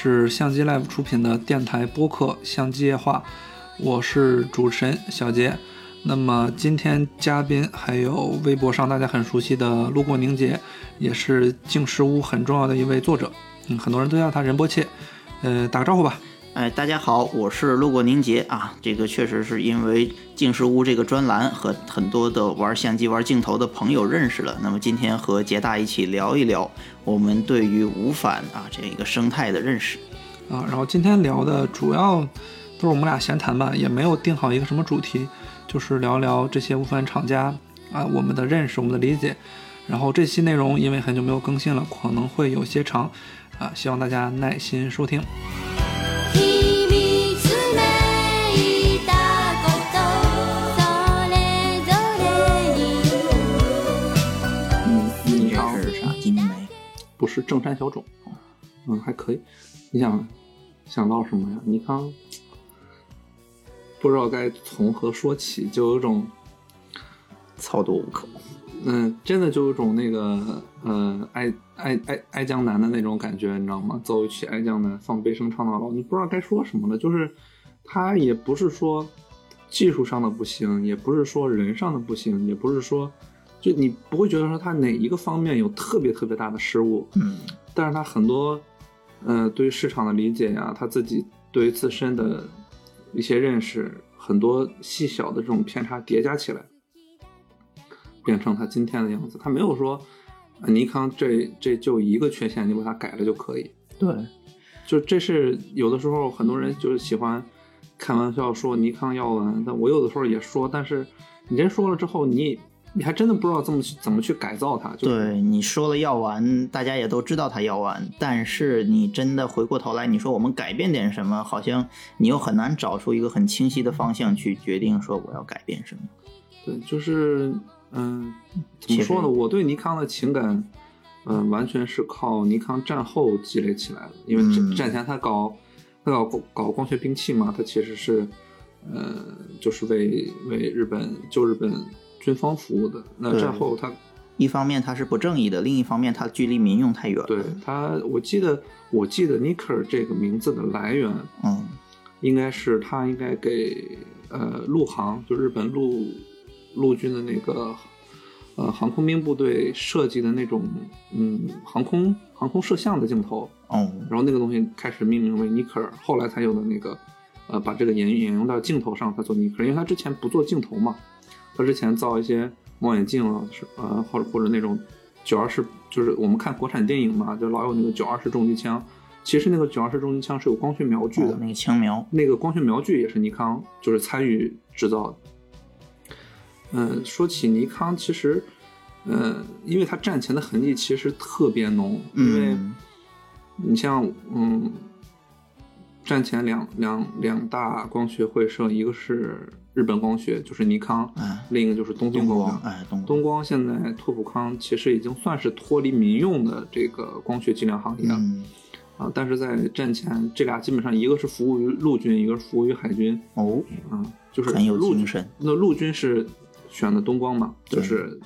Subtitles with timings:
[0.00, 3.20] 是相机 Live 出品的电台播客《相机夜话》，
[3.82, 5.58] 我是主持人小杰。
[6.04, 10.60] 那么今天嘉宾还有微博上大家很熟悉的路过凝结，
[11.00, 13.32] 也是静时屋很重要的一位作者，
[13.66, 14.86] 嗯，很多人都叫他任波切。
[15.42, 16.20] 呃，打个招呼吧。
[16.58, 18.74] 哎，大家好，我是路过凝结啊。
[18.82, 24.58] 这个确实是因为静时屋这个专栏和很多的玩相机、玩镜头的朋友认识了。
[24.60, 26.68] 那么今天和杰大一起聊一聊
[27.04, 29.98] 我们对于无反啊这样一个生态的认识
[30.50, 30.64] 啊。
[30.66, 32.22] 然后今天聊的主要
[32.80, 35.28] 都是我们俩闲谈吧，也没有定好一个什么主题，
[35.68, 37.54] 就是聊聊这些无反厂家
[37.92, 39.36] 啊我们的认识、我们的理解。
[39.86, 43.08] 然后这期内容因为很久没有更新了，可能会有些长
[43.60, 45.22] 啊，希望大家耐心收听。
[57.18, 58.02] 不是正山小种，
[58.86, 59.40] 嗯，还可以。
[59.90, 60.26] 你想
[60.86, 61.58] 想到什么呀？
[61.64, 62.10] 尼康
[64.00, 66.24] 不知道该从何说起，就有种
[67.56, 68.28] 操作无可。
[68.84, 74.00] 嗯，真的就有种那个呃爱爱爱爱江南的那种感觉，你知道吗？
[74.04, 76.96] 奏一曲爱江南，放悲声唱到老，你不知道该说什么了。
[76.96, 77.34] 就是
[77.84, 79.04] 他也不是说
[79.68, 83.10] 技术上的不行，也不是说人上的不行，也不是说。
[83.60, 87.38] 就你不会觉得说他哪一个方面有特别特别大的失误，嗯，
[87.74, 88.60] 但是他很多，
[89.24, 92.46] 呃，对于市场的理解呀，他自己对于自身的
[93.12, 96.64] 一些认识，很多细小的这种偏差叠加起来，
[98.24, 99.36] 变成他今天的样子。
[99.42, 100.00] 他没有说，
[100.68, 103.68] 尼康这这就一个缺陷，你把它改了就可以。
[103.98, 104.14] 对，
[104.86, 107.44] 就这是有的时候很多人就是喜欢
[107.98, 111.04] 开玩笑说尼康要完，但我有的时候也说，但是
[111.48, 112.56] 你真说了之后，你。
[112.94, 114.88] 你还真的不知道怎么去怎么去改造它。
[114.98, 126.00] 对，你说了要完，大家也都知道它要完，但是你真的回过头来，你说我们改变点什么，好像你又很难找出一个很清晰的方向去决定说我要改变什么。
[126.64, 127.54] 对，就是
[127.92, 128.34] 嗯，
[128.80, 129.28] 怎么说呢？
[129.28, 130.64] 我对尼康的情感，
[131.26, 134.12] 嗯，完全是靠尼康战后积累起来的。
[134.26, 135.54] 因为战战前他搞
[136.04, 138.26] 他搞搞光学兵器嘛，他其实是
[138.92, 139.24] 呃，
[139.60, 141.72] 就是为为日本救日本。
[142.28, 143.90] 军方服务的那战后，他
[144.36, 147.24] 一方面他是不正义的，另一方面他距离民用太远。
[147.26, 151.10] 对他，我记得我记得 Nicker 这个名字的来源，
[151.42, 151.66] 嗯，
[152.20, 156.04] 应该是他应该给呃陆航，就日本陆
[156.74, 157.74] 陆军的那个
[158.56, 160.62] 呃航空兵部队设计的那种
[161.14, 166.98] 嗯航空航空摄像的镜头，哦，然后那个东西开始命名为 Nicker，后来才有的那个
[167.46, 170.94] 呃把这个沿沿用到镜头上，他做 Nicker，因为他之前不做镜头嘛。
[171.58, 172.48] 他之前造一些
[172.78, 174.78] 望远镜啊，是呃，或者或者那种
[175.24, 178.80] 九二式，就是我们看国产电影嘛，就老有那个九二式重机枪。
[179.24, 185.16] 其实那个九二式重机枪是有光学瞄具的，那个枪瞄，那个光学瞄具也是尼康就是参与制造的。
[186.70, 188.42] 嗯，说起尼康，其实，
[189.04, 192.56] 呃，因为它战前的痕迹其实特别浓，因为
[193.56, 194.72] 你像嗯，
[196.08, 199.52] 战前两两两大光学会社，一个是。
[199.74, 201.08] 日本光学就是尼康，
[201.50, 202.60] 另一个就是东京光。
[202.64, 208.18] 哎，东东光现在拓普康其实已经算是脱离民用的这个光学计量行业了，
[208.96, 213.20] 啊，但是在战前，这俩基本上一个是服务于陆军，一个是服务于海军。
[213.34, 214.02] 哦，啊，
[214.32, 215.24] 就是很有精神。
[215.38, 216.26] 那陆军是
[216.68, 217.54] 选的东光嘛？
[217.66, 218.18] 就是，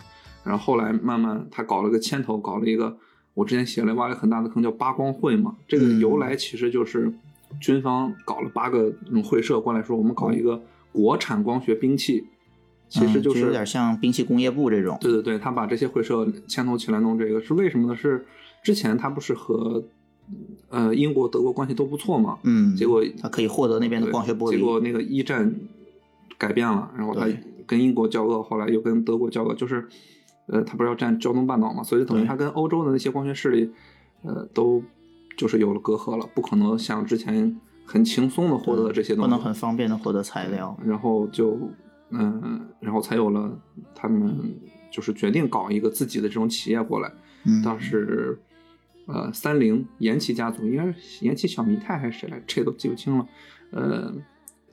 [0.43, 2.97] 然后后来慢慢他搞了个牵头，搞了一个，
[3.35, 5.55] 我之前写了挖了很大的坑，叫八光会嘛。
[5.69, 7.13] 这个由来其实就是
[7.61, 10.61] 军方搞了八个那种会社过来说，我们搞一个。
[10.95, 12.23] 国产光学兵器，
[12.87, 14.99] 其实就是有点像兵器工业部这种。
[15.01, 17.97] 对对对，他把这些会社牵头起来弄这个，是为什么呢？
[17.97, 18.27] 是
[18.63, 19.83] 之前他不是和
[20.69, 22.39] 呃英国、德国关系都不错嘛？
[22.43, 24.59] 嗯，结果他可以获得那边的光学玻璃。
[24.59, 25.51] 结果那个一战
[26.37, 27.27] 改变了，然后他
[27.67, 29.89] 跟英国交恶，后来又跟德国交恶，就是
[30.49, 31.83] 呃，他不是要占胶东半岛嘛？
[31.83, 33.71] 所以等于他跟欧洲的那些光学势力，
[34.25, 34.83] 呃，都
[35.37, 37.61] 就是有了隔阂了，不可能像之前。
[37.85, 41.59] 很轻松的获得这些东西，不能很方便的获得材料，然后就，
[42.11, 43.61] 嗯，然后才有了
[43.93, 44.55] 他们
[44.91, 47.13] 就是决定搞一个自己的这种企业过来。
[47.63, 48.41] 当时，
[49.07, 53.27] 呃，三菱延崎家族应该是延崎小弥太还是谁来，这都记不清了。
[53.73, 54.15] 呃，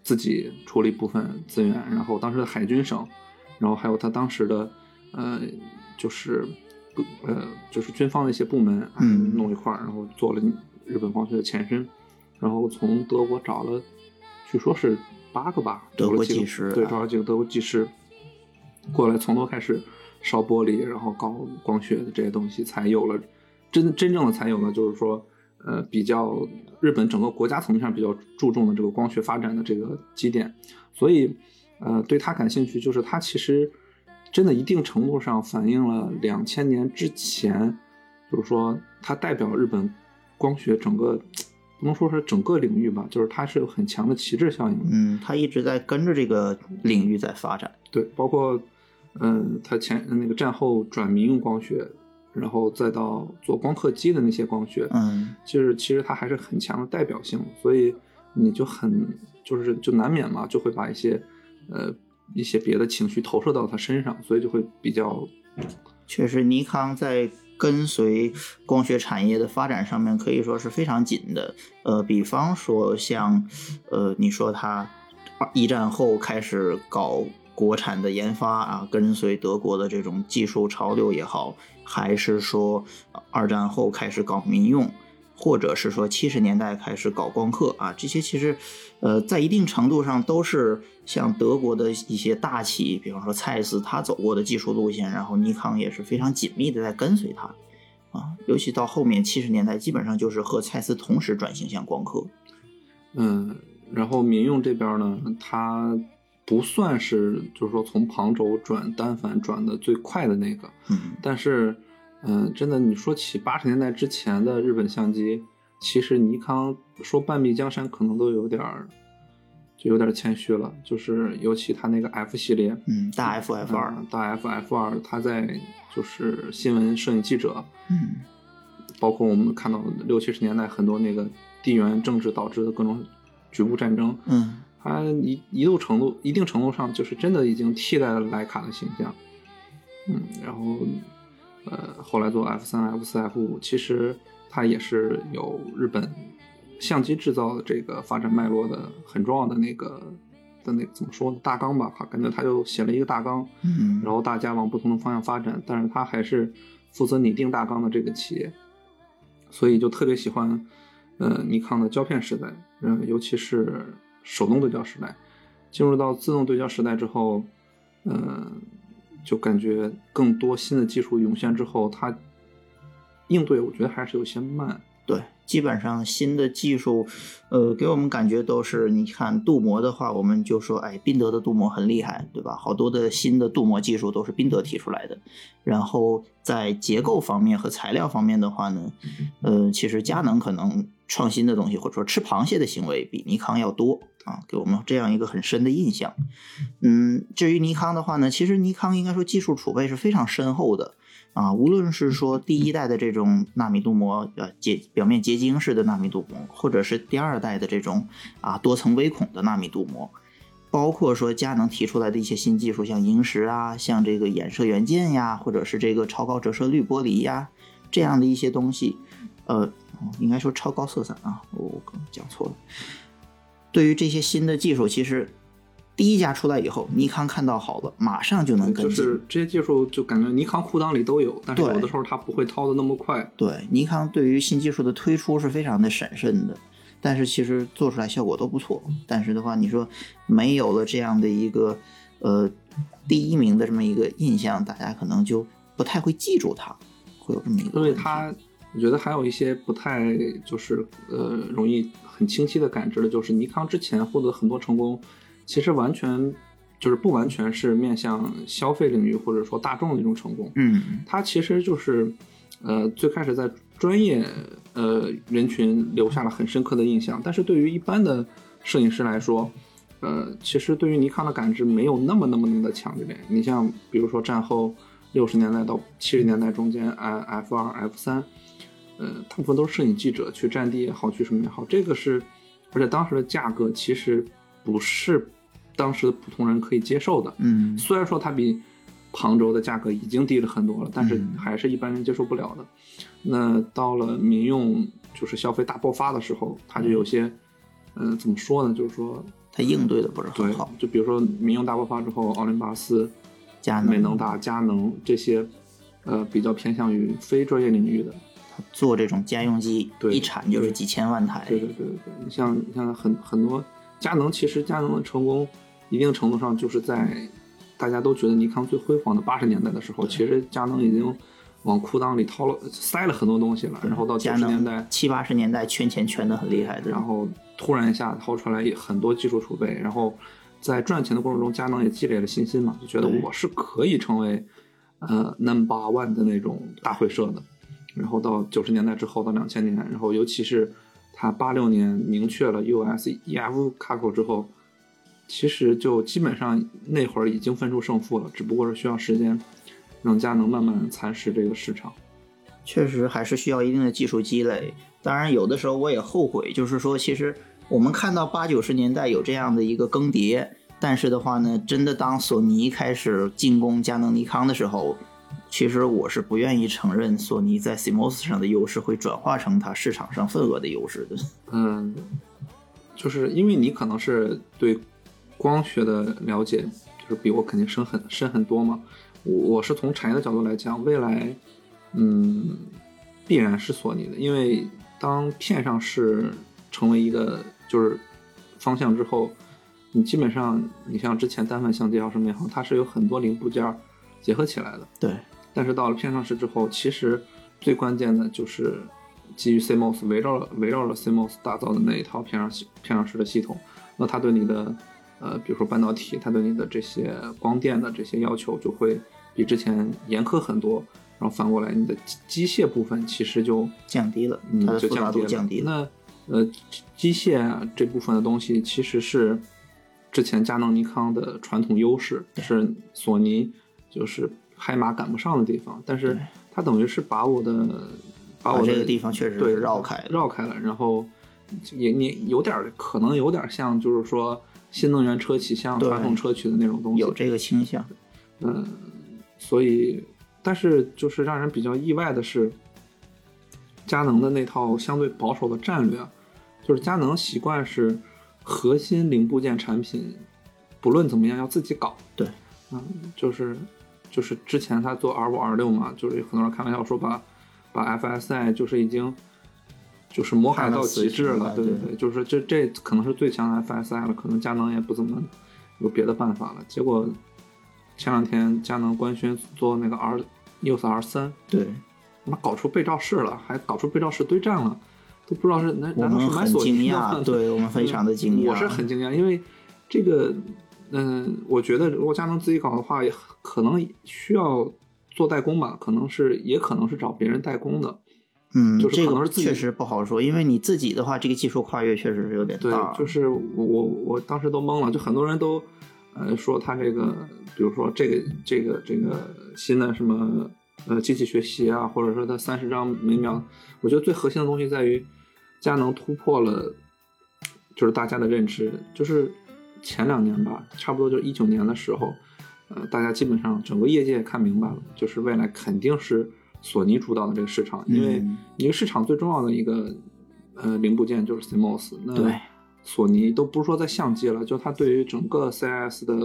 [0.04, 3.06] 自己出了一部分资源，然后当时的海军省，
[3.58, 4.72] 然后还有他当时的，
[5.14, 5.42] 呃，
[5.98, 6.48] 就是，
[7.26, 10.42] 呃，就是军方的一些部门，嗯，弄一块儿，然后做了
[10.86, 11.88] 日本光学的前身。
[12.40, 13.82] 然后从德国找了，
[14.50, 14.98] 据说是
[15.34, 17.86] 八个吧，德国技师，对，找了几个德国技师
[18.94, 19.82] 过来，从头开始
[20.22, 21.30] 烧玻璃，然后搞
[21.64, 23.22] 光学的这些东西，才有了
[23.72, 25.26] 真真正的才有了，就是说，
[25.66, 26.48] 呃比较
[26.80, 30.56] 日本整个国家层面上比较注重的这个光学发展的这个基点，
[30.94, 31.36] 所以
[31.82, 33.70] 呃对他感兴趣，就是他其实
[34.32, 37.78] 真的一定程度上反映了两千年之前，
[38.32, 39.94] 就是说它代表日本
[40.38, 41.20] 光学整个。
[41.82, 44.78] 不能说是整个领域吧，就是它是有很强的旗帜效应。
[44.92, 47.72] 嗯，它一直在跟着这个领域在发展。
[47.90, 48.62] 对，包括，
[49.22, 51.88] 嗯，它前那个战后转民用光学，
[52.34, 57.96] 然后再到做光刻机的那些光学，嗯，就是其实它还是很强的代表性，所以
[58.34, 59.08] 你就很
[59.46, 61.24] 就是就难免嘛，就会把一些
[61.70, 61.96] 呃
[62.34, 65.28] 一些别的情绪投射到他身上，所以就会比较。
[66.08, 67.30] 确实，尼康在。
[67.60, 68.32] 跟随
[68.66, 71.54] 光学产业的发展上面可以说是非常紧的，
[71.84, 73.46] 呃，比方说像，
[73.92, 74.90] 呃，你说它
[75.54, 77.22] 一战后开始搞
[77.54, 82.86] 国产的研发啊，跟随德国的这种技术潮流也好，还是说
[83.30, 84.90] 二战后开始搞民用。
[85.42, 88.58] 或者是说七十年代开始搞光刻啊，这些其实，
[89.00, 97.56] 呃，在一定程度上都是像德国的一些大企，比方说蔡司他走过的技术路线，然后尼康也是非常紧密的在跟随他，
[98.12, 102.26] 啊，尤其到后面七十年代，基本上就是和蔡司同时转型向光刻。
[103.14, 103.56] 嗯，
[103.94, 105.98] 然后民用这边呢，它
[106.46, 111.78] 不算是就是说从旁轴转单反转的最快的那个，嗯，但是。
[112.24, 115.42] 嗯，真的，你说起八十年代之前的日本相机，
[115.80, 118.90] 其实尼康说半壁江山可能都有点儿，
[119.78, 120.74] 就有点谦虚了。
[120.84, 125.58] 就是尤其他那个 F 系列，嗯，大 F F 二，大 F F 二，它在
[125.96, 128.16] 就是新闻摄影记者，嗯，
[129.00, 131.26] 包括我们看到六七十年代很多那个
[131.64, 133.02] 地缘政治导致的各种
[133.50, 139.16] 局部战争，嗯，它一一度程度一定程度上就是真的已经替代了徕卡的形象，
[140.10, 140.80] 嗯，然后。
[141.66, 144.16] 呃，后来做 F 三、F 四、F 五，其实
[144.50, 146.10] 它也是有日本
[146.80, 150.02] 相机制造的这个发展脉络的很重要的那个
[150.64, 151.90] 的那怎么说呢大纲吧？
[151.90, 156.52] 哈，感觉他就写了一个大纲，嗯，然后大家往不同的方向发展，但是他还是
[156.92, 158.52] 负责拟定大纲的这个企业，
[159.52, 160.66] 所以就特别喜欢
[161.18, 162.48] 呃尼康的胶片时代，
[162.82, 165.16] 嗯，尤其是手动对焦时代，
[165.70, 167.44] 进入到自动对焦时代之后，
[168.06, 168.62] 嗯。
[169.30, 172.18] 就感觉更多新的技术涌现之后，它
[173.28, 174.82] 应对我觉得还是有些慢。
[175.10, 177.08] 对，基本上新的技术，
[177.50, 182.56] 呃，给我们感觉都是，你看镀膜的话，我们就说，哎，宾得的镀膜很厉害，对吧？
[182.56, 185.18] 好多的新的镀膜技术都是宾得提出来的。
[185.64, 188.92] 然后在结构方面和材料方面的话呢，
[189.42, 194.02] 呃，其实佳能可能创新的东西或者说吃螃蟹的行为比尼康要多。
[194.26, 196.14] 啊，给我们这样一个很深的印象。
[196.82, 200.94] 嗯，至于尼康的话呢，其实尼康应该说技术储备是非常深厚的
[201.34, 201.54] 啊。
[201.54, 208.08] 无论是说第一代的这种纳米镀膜，呃结表面结晶式的纳米镀膜，或者是第二代的这种
[208.42, 210.10] 啊多层微孔的纳米镀膜，
[210.72, 217.50] 包括说佳能提出来的一些新技术，像萤石啊，像这个衍射元件呀，或者是这个超高折射率玻璃呀，
[217.90, 218.98] 这样的一些东西，
[219.46, 219.72] 呃，
[220.20, 222.54] 应该说超高色散啊，我刚讲错了。
[223.72, 225.30] 对于这些新的技术，其实
[226.00, 228.96] 第一家出来以后，尼康看到好了，马上就能跟进。
[228.96, 233.30] 就是这些技术，就感觉尼康裤裆里都有，但是有的时候它不会掏的那么快。
[233.36, 236.56] 对，尼康对于新技术的推出是非常的审慎的，
[237.02, 238.82] 但是其实做出来效果都不错。
[239.06, 239.86] 但是的话，你说
[240.26, 241.78] 没有了这样的一个
[242.20, 242.50] 呃
[243.06, 246.74] 第一名的这么一个印象，大家可能就不太会记住它，
[247.20, 247.78] 会有这么一个。
[247.78, 248.34] 因为它，
[248.74, 251.92] 我觉得还有一些不太就是呃容易。
[252.20, 255.00] 很清晰的感知的就是尼康之前获得很多成功，
[255.50, 256.32] 其实完全
[256.80, 260.52] 就是不完全是面向消费领域或者说大众的一种成功。
[260.54, 262.14] 嗯，它其实就是，
[262.62, 264.24] 呃，最开始在专业
[264.74, 268.24] 呃人群留下了很深刻的印象，但是对于一般的
[268.64, 269.50] 摄影师来说，
[270.02, 273.20] 呃，其实对于尼康的感知没有那么那么那么的强烈。
[273.28, 274.72] 你像比如说战后
[275.14, 278.24] 六十年代到七十年代中间，F F 二 F 三。
[279.00, 282.22] 呃，大部分都是摄影记者去战地也好，去什么也好，这个是，
[282.72, 284.24] 而且当时的价格其实
[284.64, 285.28] 不是
[285.80, 287.34] 当时的普通人可以接受的。
[287.38, 288.62] 嗯，虽然说它比
[289.14, 292.66] 旁轴的价格已经低了很多了，但是还是一般人接受不了的。
[293.24, 297.32] 那到了民用就是消费大爆发的时候，它就有些，
[297.96, 298.74] 嗯，怎么说呢？
[298.74, 300.70] 就是说它应对的不是很好。
[300.78, 303.10] 就比如说民用大爆发之后，奥林巴斯、
[303.62, 305.46] 佳能美能达、佳能这些，
[306.04, 308.14] 呃，比较偏向于非专业领域的。
[308.74, 311.46] 做这种家用机，一产就是几千万台。
[311.48, 313.64] 对对对对对，你像你像很很多
[314.02, 315.48] 佳能，其实佳能的成功，
[315.90, 317.30] 一定程度上就是在
[317.78, 321.16] 大家都觉得尼康最辉煌的八十年代的时候，其实佳能已经
[321.64, 327.28] 往裤裆里掏了塞了很多东西了，然后到九十年代七八十年代圈钱圈的很厉害的，然后
[327.58, 330.14] 突然一下掏出来很多技术储备，然后
[330.62, 334.46] 在赚钱的过程中，佳能也积累了信心嘛，就觉得我是可以成为
[335.00, 337.42] 呃 number one 的那种大会社的。
[337.96, 340.72] 然后到九十年代之后，到两千年，然后尤其是
[341.14, 344.48] 他八六年明确了 USEF 卡口之后，
[345.30, 349.40] 其实就基本上那会儿已经分出胜负了，只不过是需要时间
[350.02, 351.94] 让佳能慢慢蚕食这个市场。
[352.66, 354.74] 确实还是需要一定的技术积累。
[355.02, 357.34] 当然，有的时候我也后悔，就是说，其实
[357.70, 360.46] 我们看到八九十年代有这样的一个更迭，
[360.80, 364.98] 但是的话呢，真的当索尼开始进攻佳能、尼康的时候。
[365.52, 371.16] 其实我是不愿意承认索尼在 CMOS 上的优势会转化成它市场上份额的优势的。
[371.52, 371.96] 嗯，
[372.96, 374.78] 就是因为你可能是对
[375.40, 378.78] 光学的了解，就是比我肯定深很深很多嘛。
[379.24, 381.34] 我我是从产业的角度来讲，未来，
[381.94, 382.58] 嗯，
[383.26, 384.68] 必然是索尼的，因为
[385.00, 386.30] 当片上是
[386.70, 387.98] 成为一个就是
[388.58, 389.32] 方向之后，
[389.94, 393.74] 你基本上你像之前单反相机啊什么也好，它是有很多零部件
[394.22, 394.86] 结合起来的。
[395.00, 395.16] 对。
[395.54, 397.24] 但是到了片上市之后，其实
[397.62, 398.78] 最关键的就是
[399.36, 402.50] 基于 CMOS 围绕了围绕了 CMOS 打造的那一套片上
[402.84, 403.58] 片上市的系统。
[403.98, 404.74] 那它对你的
[405.20, 409.00] 呃，比如说半导体，它对你的这些光电的这些要求就会
[409.34, 410.84] 比之前严苛很多。
[411.20, 411.96] 然后反过来，你的
[412.28, 415.28] 机械部分其实就降低了，嗯，就降低了。
[415.28, 415.92] 降低了。
[416.28, 416.50] 那呃，
[416.96, 419.40] 机械这部分的东西其实是
[420.12, 423.52] 之前佳能、尼康的传统优势，是索尼
[423.90, 424.30] 就是。
[424.62, 426.20] 拍马赶不上的地方，但是
[426.52, 427.66] 它等于是把我的
[428.44, 431.06] 把我这个地方确实对绕开绕开了，然后
[431.72, 437.86] 也你有点可能有点像就是说新能源车企向传统车企的那种东西，有这个倾向。
[438.40, 438.66] 嗯，
[439.38, 440.04] 所以
[440.42, 442.52] 但是就是让人比较意外的是，
[443.86, 446.00] 佳能的那套相对保守的战略，
[446.68, 447.98] 就是佳能习惯是
[448.44, 450.16] 核心零部件产品
[450.80, 451.96] 不论怎么样要自己搞。
[452.16, 452.28] 对，
[452.72, 452.82] 嗯，
[453.16, 453.56] 就是。
[454.12, 457.22] 就是之前他做 R 五 R 六嘛，就是很多人开玩笑说把
[457.72, 459.14] 把 FSI 就是已经
[460.10, 465.22] 就是魔改到极致了，对对对，就是这这可能是最强的 FSI 了，可能佳能也不怎么
[465.80, 466.64] 有别的办法了。
[466.68, 467.08] 结果
[467.98, 470.20] 前两天佳能官宣做那个 R
[470.62, 471.68] EOS R 三，对，
[472.26, 474.80] 妈搞出背照式了，还搞出背照式对战了，
[475.28, 477.24] 都不知道是难难道是买索尼的？
[477.24, 479.42] 对我们 非常的惊讶，我是很惊讶，因为
[479.88, 480.34] 这个。
[480.92, 483.14] 嗯，我觉得如果佳能自己搞的话，也
[483.44, 484.68] 可能需要
[485.12, 487.96] 做代工吧，可能是，也可能是找别人代工的。
[488.56, 492.94] 嗯，就是可能是确实不好说，因为你自己的话，这个技术跨越确实是有点大。
[492.94, 495.62] 对，就是我我我当时都懵了，就很多人都
[496.16, 497.16] 呃说他这个，
[497.56, 500.50] 比如说这个这个这个新的什么
[500.88, 503.44] 呃机器学习啊，或者说它三十张每秒，
[503.82, 505.06] 我觉得最核心的东西在于
[505.60, 506.74] 佳能突破了，
[507.76, 509.32] 就是大家的认知，就是。
[509.82, 512.14] 前两年吧，差不多就是一九年的时候，
[512.68, 516.30] 呃，大家基本上整个业界看明白了，就是未来肯定是
[516.62, 518.24] 索尼主导的这个市场，因为
[518.58, 519.96] 一个市场最重要的一个
[520.56, 521.98] 呃零部件就是 CMOS。
[522.04, 522.40] 那
[522.82, 526.16] 索尼都不是说在相机了，就它对于整个 CIS 的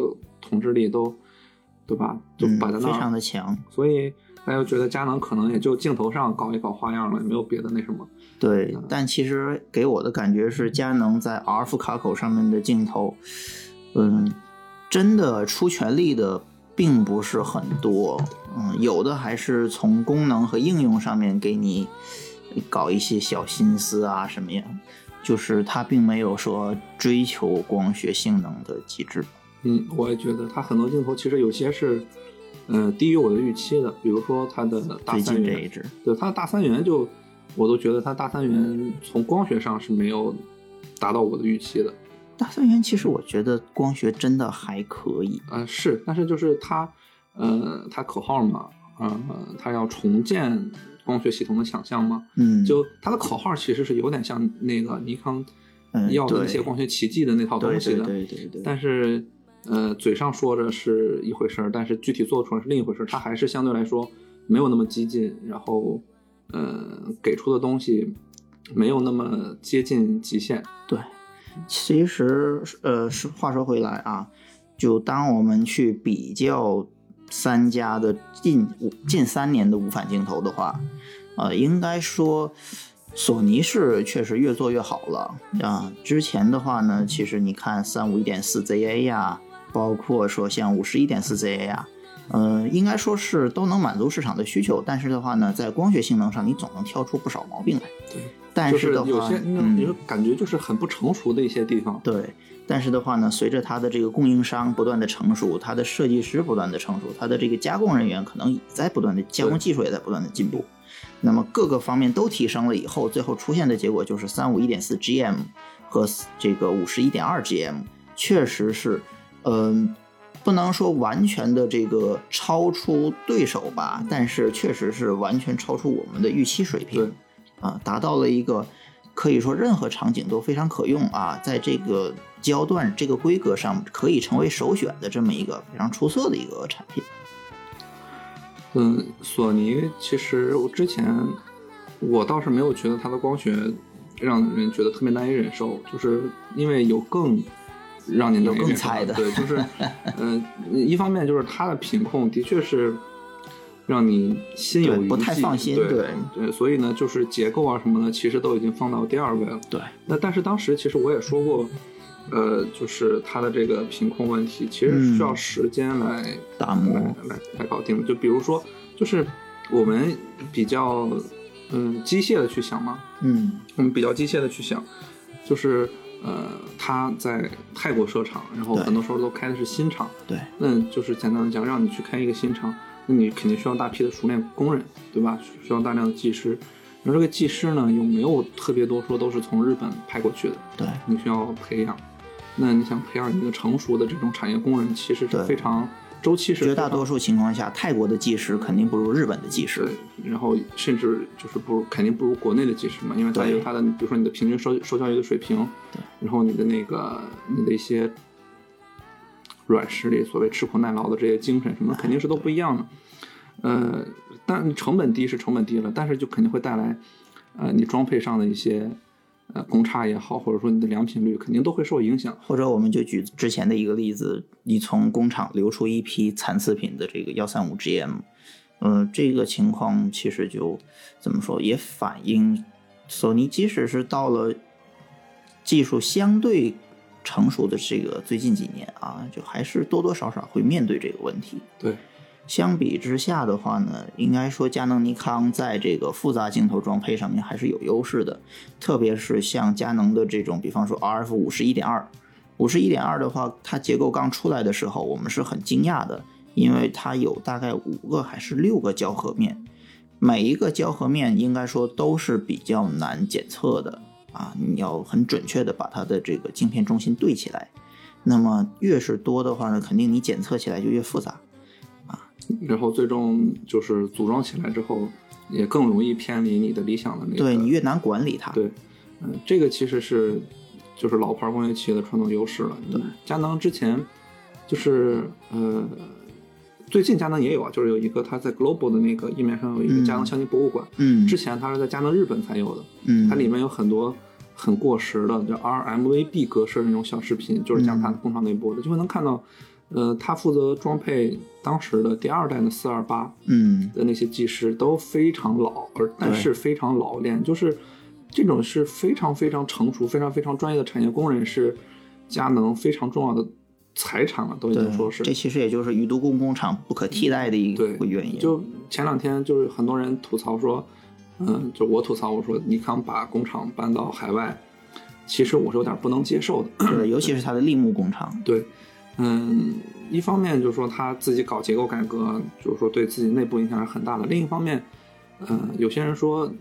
[0.40, 1.14] 统治力都，
[1.86, 2.16] 对吧？
[2.38, 3.56] 就摆在那儿，非常的强。
[3.70, 4.12] 所以
[4.44, 8.06] 大家觉得佳能可能也就镜头上搞一搞花样了，也没有别的那什么。
[8.38, 13.14] 对，但其实给我的感觉是，佳能在 RF 卡口上面的镜头，
[13.94, 14.32] 嗯，
[14.88, 16.42] 真的出全力的
[16.74, 18.20] 并不是很多，
[18.56, 21.88] 嗯，有的还是从功能和应用上面给你
[22.68, 24.64] 搞一些小心思啊什么样，
[25.22, 29.24] 就是它并没有说追求光学性能的极致。
[29.62, 32.04] 嗯，我也觉得它很多镜头其实有些是，
[32.66, 35.70] 呃，低于我的预期的，比如说它的大三元，
[36.04, 37.08] 对它的大三元就。
[37.56, 40.34] 我都觉得它大三元从光学上是没有
[40.98, 41.94] 达到我的预期的。
[42.36, 45.40] 大三元其实我觉得光学真的还可以。
[45.50, 46.92] 呃，是，但是就是它，
[47.34, 49.20] 呃，它口号嘛，呃，
[49.58, 50.70] 它要重建
[51.04, 52.26] 光学系统的想象嘛。
[52.36, 52.64] 嗯。
[52.64, 55.44] 就它的口号其实是有点像那个尼康
[56.10, 58.04] 要的那些光学奇迹的那套东西的。
[58.04, 58.62] 对对对对。
[58.62, 59.24] 但是，
[59.66, 63.06] 呃，嘴上说着是一回事儿，但是具体做出来是另一回事儿。
[63.06, 64.10] 它还是相对来说
[64.46, 66.02] 没有那么激进，然后。
[66.52, 68.14] 呃，给出的东西
[68.74, 70.62] 没有那么接近极限。
[70.86, 70.98] 对，
[71.66, 74.28] 其实呃，是话说回来啊，
[74.76, 76.86] 就当我们去比较
[77.30, 78.68] 三家的近
[79.06, 80.80] 近三年的无反镜头的话，
[81.36, 82.52] 呃，应该说
[83.14, 85.92] 索尼是确实越做越好了啊。
[86.02, 89.40] 之前的话呢，其实你看三五一点四 ZA 呀，
[89.72, 91.88] 包括说像五十一点四 ZA 呀。
[92.30, 97.82] 呃，应该说是都能满足市场的需求，但是的话呢，在光学性能上，你总能挑出不少毛病来。
[98.54, 102.00] 对，但是的话，有些你就感觉就是很不成熟的一些地方。
[102.04, 102.32] 对，
[102.66, 110.64] 但是的话呢，随着它的这个供应商不断的成熟，它的设计师不断的成熟，它的这个加工人员可能也在不断的加工技术也在不断的进步，
[111.20, 115.34] 那么各个方面都提升了以后，最后出现的结果就是三五一点四 GM
[115.90, 116.08] 和
[116.38, 117.82] 这个五十一点二 GM，
[118.14, 119.02] 确实是，
[119.42, 119.94] 嗯。
[120.42, 127.10] 不能说完全的这个超出对手吧，但是确实是完全超出我们的预期水平，
[127.64, 128.64] 啊，达到了一个
[129.14, 137.02] 可以说任何场景都非常可用啊，在这个焦段这个规格上可以成为首选的这么一个非常出色的一个产品。
[138.74, 141.04] 嗯，索尼其实我之前
[142.00, 143.56] 我倒是没有觉得它的光学
[144.20, 147.42] 让人觉得特别难以忍受，就是因为有更。
[148.06, 149.64] 让你能更猜的，对，就是，
[150.20, 152.94] 嗯，一方面就是它的品控的确是
[153.86, 159.60] 让你心有余悸，不太放心，对对，所以呢，就是结构啊什么的，其实都已经放到第二位了。
[159.68, 161.68] 对，那但是当时其实我也说过，
[162.30, 166.94] 呃，就是它的这个品控问题，其实需要时间来打磨、
[167.28, 168.04] 来来搞定。
[168.06, 168.62] 就比如说，
[168.96, 169.26] 就是
[169.70, 170.16] 我们
[170.52, 171.08] 比较
[171.70, 174.82] 嗯机械的去想嘛，嗯，我们比较机械的去想，
[175.44, 175.88] 就是。
[176.26, 176.42] 呃，
[176.78, 180.08] 他在泰国设厂，然后很多时候都开的是新厂。
[180.26, 182.74] 对，那就是简单的讲，让你去开一个新厂，
[183.06, 185.38] 那你肯定需要大批的熟练工人，对吧？
[185.62, 186.58] 需要大量的技师。
[187.02, 190.54] 然后这个技师呢，又没有特别多说都是从日本派过去的。
[190.76, 191.96] 对，你需要培养。
[192.56, 195.88] 那你想培养一个成熟的这种产业工人，其实是非常。
[196.22, 199.86] 周期是绝大多数情况下，泰国的技师肯定不如日本的技师，
[200.24, 207.20] 然后甚至就是不如，肯定不如国内的技师嘛，因为它有它的，比如说你的平均受受教育的水平，对然后你的那个
[207.54, 208.10] 你的一些
[209.66, 212.86] 软实力，所谓吃苦耐劳的这些精神什么，肯定是都不一样的。
[213.62, 214.04] 呃，
[214.46, 216.96] 但成本低是成本低了，但是就肯定会带来，
[217.58, 218.90] 呃，你装配上的一些。
[219.52, 222.36] 呃，公差也好，或者说你的良品率肯定都会受影响。
[222.40, 228.20] 或者我们就举之前的一个例子，你从工厂流出一批残次品的这个幺三五 GM，
[228.78, 230.78] 呃，这个情况其实就
[231.20, 232.64] 怎么说，也反映
[233.06, 234.54] 索尼即使是到了
[235.62, 236.74] 技术相对
[237.22, 241.58] 成熟的这个最近几年啊，就还是多多少少会面对这个问题。
[241.78, 241.94] 对。
[242.46, 248.38] 相比之下的话呢，应该说佳能、尼康在这个复杂镜头装配上面还是有优势的，
[248.78, 252.06] 特别是像佳能的这种，比方说 RF 五十一点二，
[252.58, 256.22] 五十一点二的话，它结构刚出来的时候，我们是很惊讶的，
[256.54, 259.64] 因为它有大概五个还是六个交合面，
[260.18, 264.02] 每一个交合面应该说都是比较难检测的
[264.32, 267.70] 啊，你要很准确的把它的这个镜片中心对起来，
[268.22, 271.40] 那么越是多的话呢，肯定你检测起来就越复杂。
[272.66, 275.08] 然后最终就是组装起来之后，
[275.50, 277.38] 也更容易偏离你的理想的那个。
[277.38, 278.50] 对你越难管理它。
[278.52, 278.70] 对，
[279.22, 280.40] 嗯，这个其实是
[280.96, 282.76] 就是老牌工业企业的传统优势了。
[282.90, 283.98] 对，佳能之前
[284.66, 285.84] 就是呃，
[286.90, 290.86] 最近佳能也有啊，就是有一个它在 Global 的那个页面上有一个佳能相机博物馆。
[290.96, 291.26] 嗯。
[291.26, 292.84] 之前它是在佳能日本才有的。
[293.04, 293.28] 嗯。
[293.28, 294.14] 它里面有很多
[294.54, 299.42] 很过时的叫 RMVB 格式那种小视频，就是讲它工厂内部的，就会能看到。
[299.90, 307.76] 呃，他负责装配当时的第二代的四二八，嗯，的那些技师都非常老，而但是非常老练，就是
[308.30, 311.76] 这种是非常非常成熟、非常非常专业的产业工人，是
[312.26, 313.46] 佳能非常重要的
[313.94, 315.22] 财产了，都已经说是。
[315.22, 318.38] 这其实也就是宇都宫工厂不可替代的一个原因。
[318.38, 320.84] 就前两天就是很多人吐槽说，
[321.38, 324.60] 嗯，就我吐槽我说尼康把工厂搬到海外，
[325.26, 328.64] 其实我是有点不能接受的，对，尤其是它的立木工厂，对。
[329.16, 329.74] 嗯，
[330.10, 334.26] 一方面就是说他自己搞结构改革，就是说对自己内部影响是很大的。
[334.26, 334.82] 另一方面，
[335.48, 336.52] 嗯，有些人说，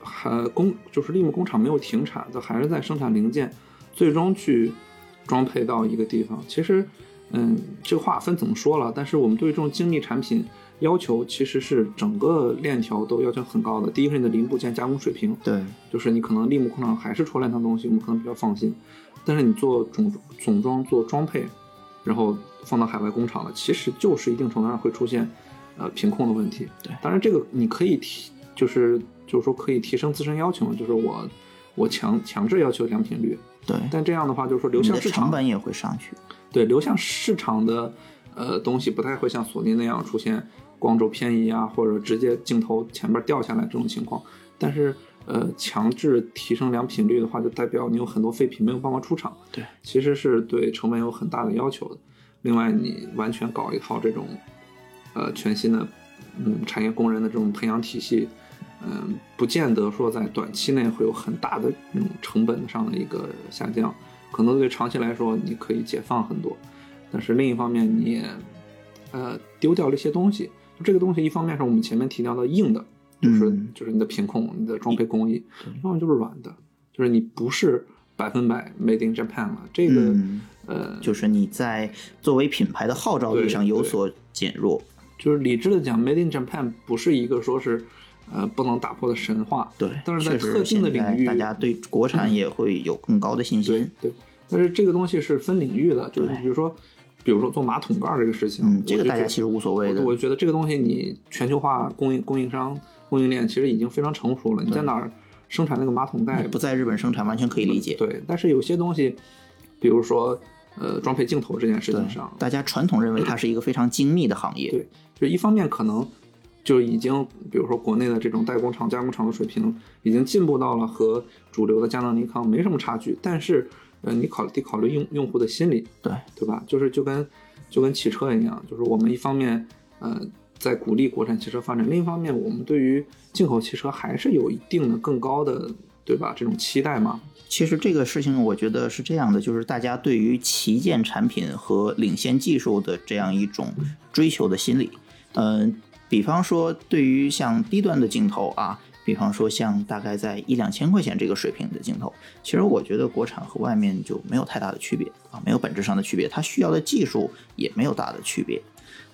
[0.00, 3.48] 还工就是立木工厂没有停产，它还是在生产零件，
[3.92, 4.72] 最终去
[5.24, 6.42] 装配到一个地方。
[6.48, 6.84] 其实，
[7.30, 8.92] 嗯，这个话分怎么说了？
[8.92, 10.44] 但是我们对这种精密产品
[10.80, 13.88] 要求其实是整个链条都要求很高的。
[13.92, 18.74] 第一是你的零部件加工水平，对，就是你可能立木工厂还是出来一套东西，我们可能比较放心。
[19.24, 21.46] 但是你做总总装做装配。
[22.04, 25.28] 然后放到海外工厂了，其实就是一定程度上会出现，
[25.76, 26.68] 呃，品控的问题。
[26.82, 31.28] 对，当然这个你可以提，就是就是说可以提升自身要求就是我
[31.74, 33.38] 我强强制要求良品率。
[33.66, 36.14] 对，但这样的话就是说流向市场成本也会上去。
[36.52, 37.92] 对，流向市场的
[38.34, 40.46] 呃东西不太会像索尼那样出现
[40.78, 44.22] 光轴偏移啊，或者直接镜头前面掉下来这种情况。
[44.58, 44.94] 但是
[45.26, 49.34] 呃，强制提升良品率的话，就代表你有很多废品没有办法出厂。
[49.50, 51.96] 对，其实是对成本有很大的要求的。
[52.42, 54.26] 另外，你完全搞一套这种
[55.14, 55.88] 呃全新的
[56.38, 58.28] 嗯产业工人的这种培养体系，
[58.86, 63.94] 嗯，不见得说在短期内会有很大的那种成本上的一个下降，
[64.30, 66.54] 可能对长期来说你可以解放很多，
[67.10, 68.26] 但是另一方面你也
[69.12, 70.50] 呃丢掉了一些东西。
[70.82, 72.84] 这个东西，一方面是我们前面提到的硬的，
[73.24, 75.42] 就是就是你的品控、你的装配工艺；，
[75.82, 76.54] 要么就是软的，
[76.92, 77.84] 就是你不是
[78.14, 79.58] 百分百 Made in Japan 了。
[79.72, 80.14] 这个
[80.66, 84.82] 呃，就是你在作为品牌的号召力上有所减弱。
[85.18, 87.84] 就是理智的讲，Made in Japan 不是一个说是
[88.32, 89.72] 呃不能打破的神话。
[89.78, 93.90] 对，但是在特定的领域，大家对国产也会有更高的信心。
[94.00, 94.12] 对，
[94.48, 96.74] 但是这个东西是分领域的，就是比如说。
[97.22, 100.02] 比如说做马桶盖这个事情，嗯，这个大家其实无所谓的。
[100.02, 102.78] 我觉得这个东西你全球化供应供应商
[103.14, 104.64] 供应链其实已经非常成熟了。
[104.64, 105.10] 你在哪儿
[105.48, 106.42] 生产那个马桶盖？
[106.48, 107.94] 不在日本生产完全可以理解。
[107.96, 109.14] 对，但是有些东西，
[109.78, 110.38] 比如说
[110.80, 114.70] 呃装配镜头这件事情上，大家传统认为它是一个非常精密的行业。
[114.70, 114.88] 对，
[115.20, 116.06] 就一方面可能
[116.64, 123.68] 就已经，比如说国内的这种代工厂加工厂的水平已经进步到了和主流的佳能尼康没什么差距，但是。
[124.06, 126.62] 呃，你考得考虑用用户的心理，对对吧？
[126.66, 127.26] 就是就跟
[127.70, 129.66] 就跟汽车一样，就是我们一方面
[129.98, 130.20] 呃
[130.58, 135.70] 在鼓励国产汽车发展，另一方面我们对于进口汽车还是有一定的更高的
[136.04, 137.20] 对吧这种期待嘛。
[137.48, 143.72] 其实这个事情我觉得是这样的，就是大家对于旗舰产品和领先技术的这样一种
[144.12, 144.90] 追求的心理，
[145.34, 148.80] 嗯，比方说对于像低端的镜头啊。
[149.06, 152.10] 比方说，像大概在一两千块钱这个水平的镜头，
[152.42, 158.62] 其实我觉得国产和外面就没有太大的区别啊，没有本质上的区别，它需要的技术也没有大的区别。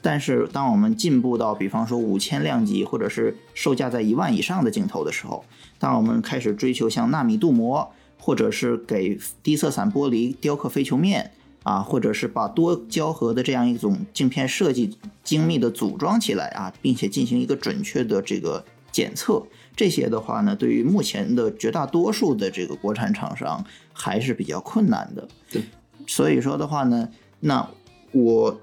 [0.02, 5.44] 但是，当我们进步到比方说五千量级，或者是售价在一万以上的镜头的时候，
[5.78, 11.32] 当我们开始追求像纳米镀膜，或者是给低色散玻璃雕刻非球面
[11.62, 19.42] 啊，或者是把多胶合的这样一种镜片设计精密的组装起来啊，并且进行一个准确的这个检测。
[19.76, 25.28] 这些的话呢，对于目前的绝大多数的这个国产厂商还是比较困难的。
[25.50, 25.62] 对，
[26.06, 27.08] 所以说的话呢，
[27.40, 27.68] 那
[28.12, 28.60] 我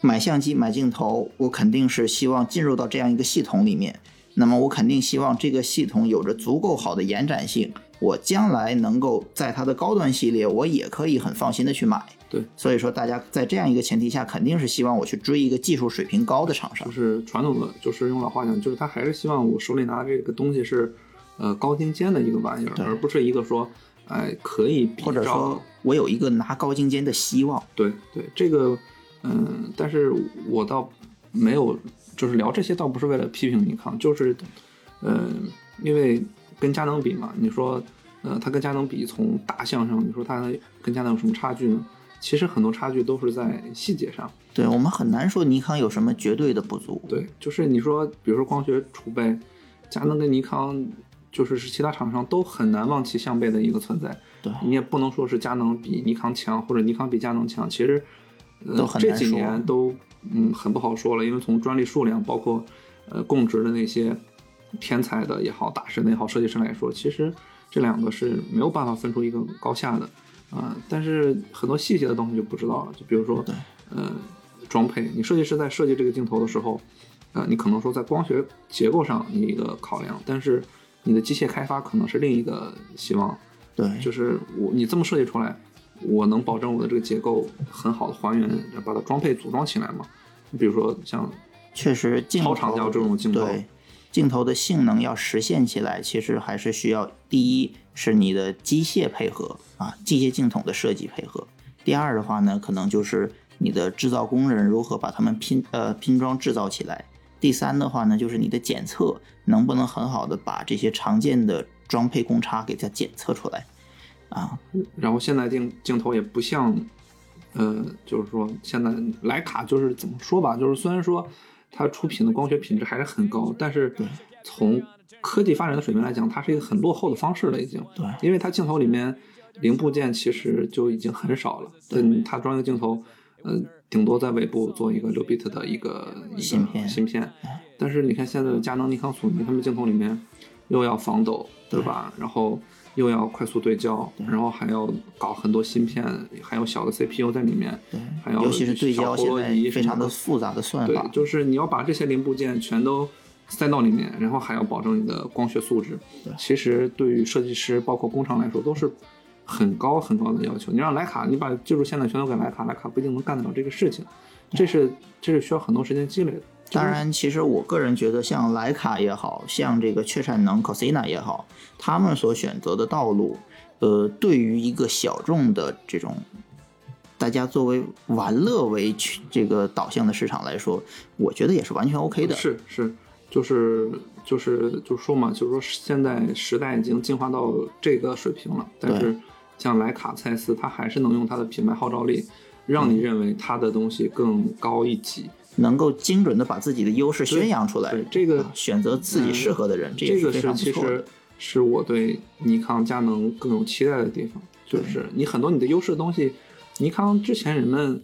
[0.00, 3.98] 买相机、买镜头，我肯定是希望进入到这样一个系统里面。
[4.34, 12.04] 那么我肯定希望这个系统有着足够好的延展性，我将来能够在它的高端系列，我也可以很放心的去买。
[12.28, 16.86] 对，所以说大家在这样一个前提下，肯定是希望我去追一个技术水平高的厂商。
[16.86, 20.94] 就是传统的，就是用老话讲，就是他还是希望我手里拿这个东西是，
[21.38, 23.66] 呃，高精尖的一个玩意儿，而不是一个说，
[24.08, 27.62] 哎，可以比或者说我有一个拿高精尖的希望。
[27.74, 28.76] 对对，这个，
[29.28, 30.12] 嗯，但是
[30.48, 30.88] 我倒
[31.32, 31.78] 没有，
[32.16, 34.36] 就是聊这些倒不是为了批评尼康，就是，
[35.02, 35.48] 嗯，
[35.82, 36.24] 因为
[36.60, 37.82] 跟佳能比嘛，你说，
[38.22, 41.84] 呃，它跟佳能比，从大项上，你说它跟佳能有什么差距呢？
[42.18, 47.00] 其实很多差距都是在细节上，对我们很难说尼康有什么绝对的不足。
[47.06, 49.38] 对，就是你说，比如说光学储备，
[49.90, 50.84] 佳能跟尼康，
[51.30, 54.16] 就是是其他厂商都很难望其项背的一个存在。
[54.42, 58.02] 对你也不能说是佳能比尼康强，或者尼康比佳能强，其实
[58.74, 59.94] 都很这几年都
[60.32, 62.64] 嗯很不好说了，因为从专利数量，包括
[63.08, 64.16] 呃供职的那些
[64.80, 67.32] 天才的也好，大师也好，设计师来说，其实
[67.70, 70.08] 这两个是没有办法分出一个高下的。
[70.48, 72.92] 啊，但是很多细节的东西就不知道了。
[72.96, 73.44] 就比如说，
[73.90, 74.12] 呃，
[74.68, 76.80] 装配，你设计师在设计这个镜头的时候，
[77.32, 80.62] 呃，你可能说在光学结构上你一个考量，但是
[81.02, 83.36] 你的机械开发可能是另一个希望。
[83.74, 85.58] 对，就是我你这么设计出来，
[86.02, 88.48] 我能保证我的这个结构很好的还原，
[88.84, 90.06] 把它装配组装起来吗？
[90.50, 91.30] 你比如说像，
[91.74, 93.44] 确实超长焦这种镜头。
[93.44, 93.64] 对
[94.12, 101.46] 镜头的性能要实现起来，其实还是需要第一是你的机械配合啊，机械镜筒的设计配合。
[101.84, 107.04] 第二的话呢，可能就是你的制造工人如何把它们拼呃拼装制造起来。
[107.38, 113.66] 第三的话呢，就是你的检测能不能很好的把这些常见的装配公差给它检测出来
[114.28, 114.58] 啊。
[114.96, 116.78] 然后现在镜镜头也不像，
[117.54, 118.90] 呃，就是说现在
[119.22, 121.26] 徕卡就是怎么说吧，就是虽然说。
[121.78, 123.94] 它出品的光学品质还是很高，但是
[124.42, 124.80] 从
[125.20, 127.84] 科技发展的水平来讲，它是一个很落后的方式了，已经。
[127.94, 129.14] 对，因为它镜头里面
[129.60, 131.70] 零部件其实就已经很少了。
[131.90, 133.02] 嗯，它装一个镜头，
[133.42, 133.60] 呃，
[133.90, 136.88] 顶多在尾部做一个六 bit 的一个芯片。
[136.88, 137.30] 芯片。
[137.76, 140.18] 但是你看现在的佳能、尼康、索尼，他们镜头里面
[140.68, 142.10] 又要防抖，对吧？
[142.16, 142.58] 然后。
[142.96, 146.04] 又要快速对焦，然后还要搞很多芯片，
[146.42, 147.78] 还有小的 CPU 在里面，
[148.22, 153.08] 还要尤其是对焦现在非常的复杂的算法，就是你要把这些零部件全都
[153.48, 155.98] 塞到里面，然后还要保证你的光学素质。
[156.36, 158.90] 其实对于设计师包括工厂来说都是
[159.44, 160.72] 很高很高的要求。
[160.72, 164.04] 你让徕卡，你把技术现在全都给徕卡，徕卡不一定能干得了这个事情。
[164.50, 166.40] 这是这是需要很多时间积累的。
[166.70, 171.46] 当然，其实我个人觉得，像徕卡也好像这个雀产能 Cosina 也好，
[171.78, 173.38] 他们所选择的道路，
[173.78, 176.16] 呃，对于一个小众的这种
[177.16, 178.94] 大家作为玩乐为
[179.30, 180.82] 这个导向的市场来说，
[181.16, 182.34] 我觉得也是完全 OK 的。
[182.34, 182.92] 是是，
[183.30, 183.90] 就是
[184.24, 189.16] 就是就说嘛，就是说现在时代已经进化到这个水平了，但是
[189.56, 192.24] 像徕卡蔡司，它还是能用它的品牌号召力，
[192.66, 195.30] 让你认为它的东西更高一级。
[195.56, 201.04] 能够精准的把自己的优势宣扬出来，这个选择自己适合的人，这个是其实
[201.38, 204.42] 是我对尼康、佳能更有期待的地方。
[204.66, 206.32] 就是你很多你的优势的东西，
[206.78, 208.02] 尼康之前人们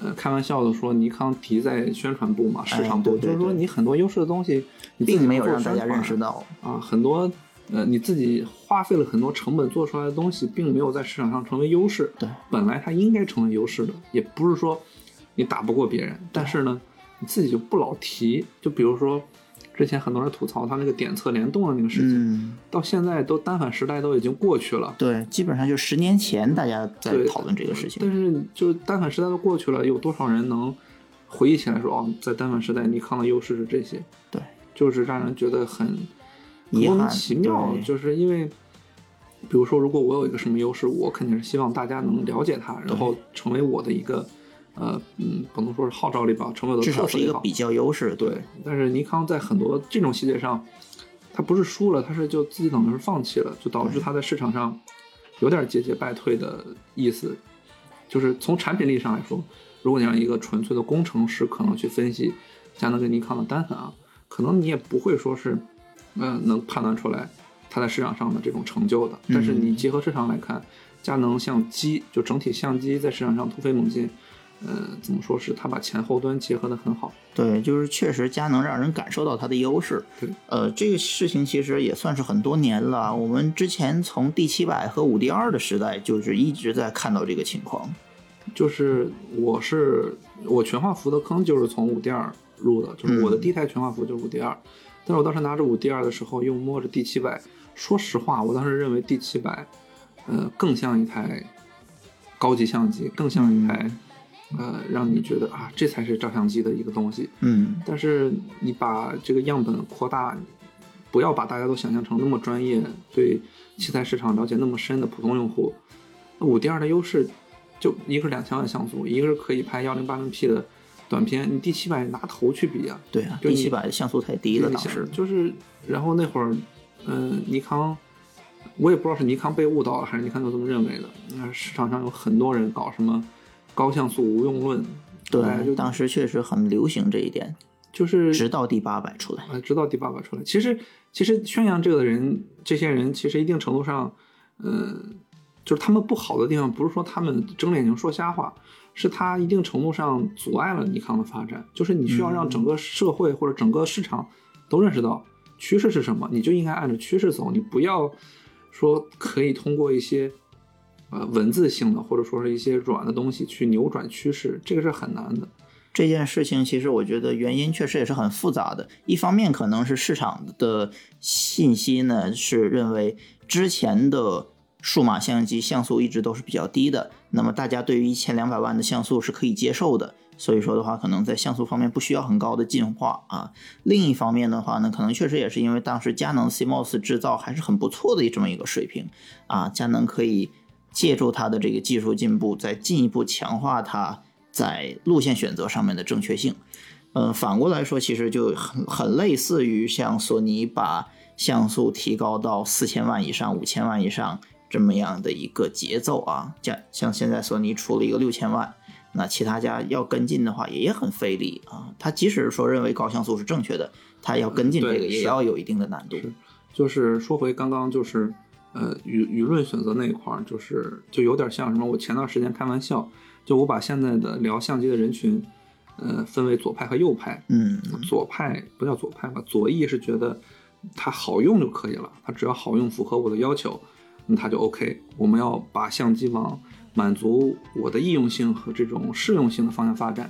[0.00, 4.64] 呃开玩笑的说尼康敌在宣传部嘛，市场部，就是说你很多优势的东西
[5.04, 7.30] 并没有让大家认识到啊，很多
[7.72, 12.12] 呃你自己花费了很多成本做出来的东西，并没有在市场上成为优势。
[12.18, 14.80] 对，本来它应该成为优势的，也不是说
[15.34, 16.80] 你打不过别人，但是呢。
[17.24, 19.20] 自己就不老提，就比如说，
[19.74, 24.94] 之前很多人吐槽他那个点测联动的那个事情，到现在都单反时代都已经过去了。
[24.98, 28.00] 对，基本上就十年前大家在讨论这个事情。
[28.00, 30.74] 但是，就是单反时代都过去了，有多少人能
[31.26, 34.02] 回忆起来说，哦，在单反时代尼康的优势是这些？
[34.30, 34.40] 对，
[34.74, 35.98] 就是让人觉得很
[36.70, 37.76] 莫名其妙。
[37.84, 38.46] 就是因为，
[39.48, 44.24] 比如说，如果我有一个什么优势，我肯定是希望大家能了解它，然后成为我的一个。
[44.74, 48.14] 呃，嗯，不能说是号召力吧，成为了至少是一个比较优势。
[48.16, 50.64] 对，但是尼康在很多这种细节上，
[51.32, 54.76] 它不是输了，它是就自己等于是放弃了，就导致它在市场上
[55.38, 56.64] 有点节节败退的
[56.96, 57.36] 意思。
[58.08, 59.42] 就是从产品力上来说，
[59.82, 62.34] 如果你让一个纯粹的工程师可能去分析
[62.76, 63.92] 佳能跟尼康的单反啊，
[64.28, 65.56] 可能你也不会说是，
[66.18, 67.28] 呃，能判断出来
[67.70, 69.16] 它在市场上的这种成就的。
[69.28, 70.60] 但是你结合市场来看，
[71.00, 74.10] 佳能相机就整体相机在市场上突飞猛进。
[74.66, 77.12] 呃，怎么说是它把前后端结合的很好？
[77.34, 80.02] 对，就是确实佳能让人感受到它的优势。
[80.20, 83.14] 对，呃，这个事情其实也算是很多年了。
[83.14, 87.92] 我们之前从 D 七百和五 D 二的时代，就是一直在看到这个情况。
[88.54, 90.14] 就是我是
[90.44, 94.56] 我全画幅的坑，就是从五 D 二入的，就是我的第一台全画幅就是五 D 二。
[95.04, 97.40] 但是我当时拿着五 D 二的时候，又摸着 D 七百，
[97.74, 99.66] 说实话，我当时认为 D 七百，
[100.26, 101.44] 呃，更像一台
[102.38, 103.90] 高级相机，更像一台。
[104.58, 107.28] 呃，让你觉得啊，这才是照相机的一个东西。
[107.40, 110.36] 嗯，但是你把这个样本扩大，
[111.10, 112.82] 不要把大家都想象成那么专业，
[113.14, 113.40] 对
[113.76, 115.72] 器材市场了解那么深的普通用户。
[116.40, 117.28] 五 D 二的优势，
[117.78, 120.64] 就一个是两千万像素，一个是可以拍幺零八零 P 的
[121.08, 121.48] 短片。
[121.52, 123.00] 你第七百拿头去比啊？
[123.10, 125.52] 对啊第七百像素太低了，当时就是。
[125.86, 126.56] 然后那会儿，
[127.04, 127.94] 嗯，尼康，
[128.78, 131.04] 我也不知道是尼康被误导了，还是尼康就这么认为的。
[131.36, 133.22] 那市场上有很多人搞什么。
[133.74, 134.84] 高像素无用论，
[135.30, 137.54] 对，当时确实很流行这一点，
[137.92, 140.42] 就是直到第八百出来，啊，直到第八百出来。
[140.44, 140.78] 其实，
[141.12, 144.14] 其实宣扬这个的人，这些人其实一定程度上，
[144.58, 145.16] 嗯，
[145.64, 148.54] 就是他们不好的地方，不是说他们睁着眼睛说瞎话，
[148.94, 151.64] 是他一定程度上阻碍了尼康的发展。
[151.74, 154.28] 就是你需要让整个社会或者整个市场
[154.68, 155.24] 都认识到
[155.58, 158.10] 趋势是什么，你就应该按照趋势走，你不要
[158.70, 160.30] 说可以通过一些。
[161.14, 165.46] 呃，文字性的或者说是一些软的东西去扭转趋势，这个是很难的。
[165.92, 168.88] 这件事情其实我觉得原因确实也是很复杂的。
[169.06, 174.48] 一方面可能是市场的信息呢是认为之前的
[174.82, 183.52] 数码相机像素一直都是比较低的，那么大家对于一千两百万的像素是可以接受的，所以说的话可能在像素方面不需要很高的进化啊。
[183.84, 189.08] 另一方面的话呢，可能确实也是因为当时佳能 CMOS 制造还是很不错的这么一个水平
[189.46, 190.50] 啊，佳能可以。
[190.94, 196.54] 借助它的这个技术进步，再进一步强化它在路线选择上面的正确性。
[197.12, 206.54] 嗯，反过来说，其实就很很类似于像索尼把像素提高到四千万以上、五千万以上这么样的一个节奏啊。
[206.62, 208.74] 像像现在索尼出了一个六千万，
[209.12, 211.90] 那其他家要跟进的话也很费力啊。
[211.98, 216.16] 他即使说认为高像素是正确的，他要跟进这个也要有一定的难度。
[216.72, 218.32] 就是说回刚刚就是。
[218.74, 221.86] 呃，舆舆论选择那一块儿，就是就有点像什么？
[221.86, 223.08] 我前段时间开玩笑，
[223.44, 225.40] 就我把现在的聊相机的人群，
[225.96, 227.40] 呃，分为左派和右派。
[227.46, 229.40] 嗯，左派不叫左派吧？
[229.46, 230.40] 左翼是觉得
[230.96, 233.80] 它好用就可以了，它只要好用，符合我的要求，
[234.26, 235.00] 那它就 OK。
[235.16, 236.60] 我们要把相机往
[236.94, 240.28] 满足我的易用性和这种适用性的方向发展。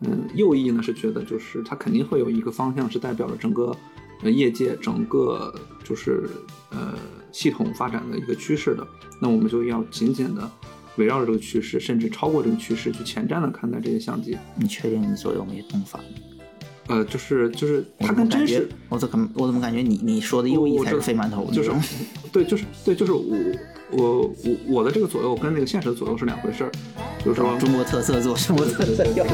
[0.00, 3.72] 嗯，右翼呢是觉得就是它肯定会有一个方向是代表了整个
[4.22, 5.54] 呃业界整个
[5.84, 6.28] 就是
[6.70, 6.98] 呃。
[7.32, 8.86] 系统发展的一个趋势的，
[9.20, 10.50] 那我们就要紧紧的
[10.96, 14.36] 围绕着这个趋势，甚至超过这个趋势去前瞻的看待这些相机。
[14.56, 16.00] 你确定你左右没动法？
[16.88, 21.48] 呃，就是就是他跟真实，我怎么我怎么感觉你你说的右翼才是飞馒头？
[21.52, 21.70] 就是
[22.32, 23.24] 对，就是对，就是我
[23.92, 26.72] 我我我的这个左右跟那个现实的左右是两回事儿，
[27.24, 29.24] 就是说中国特色左，中国特色右。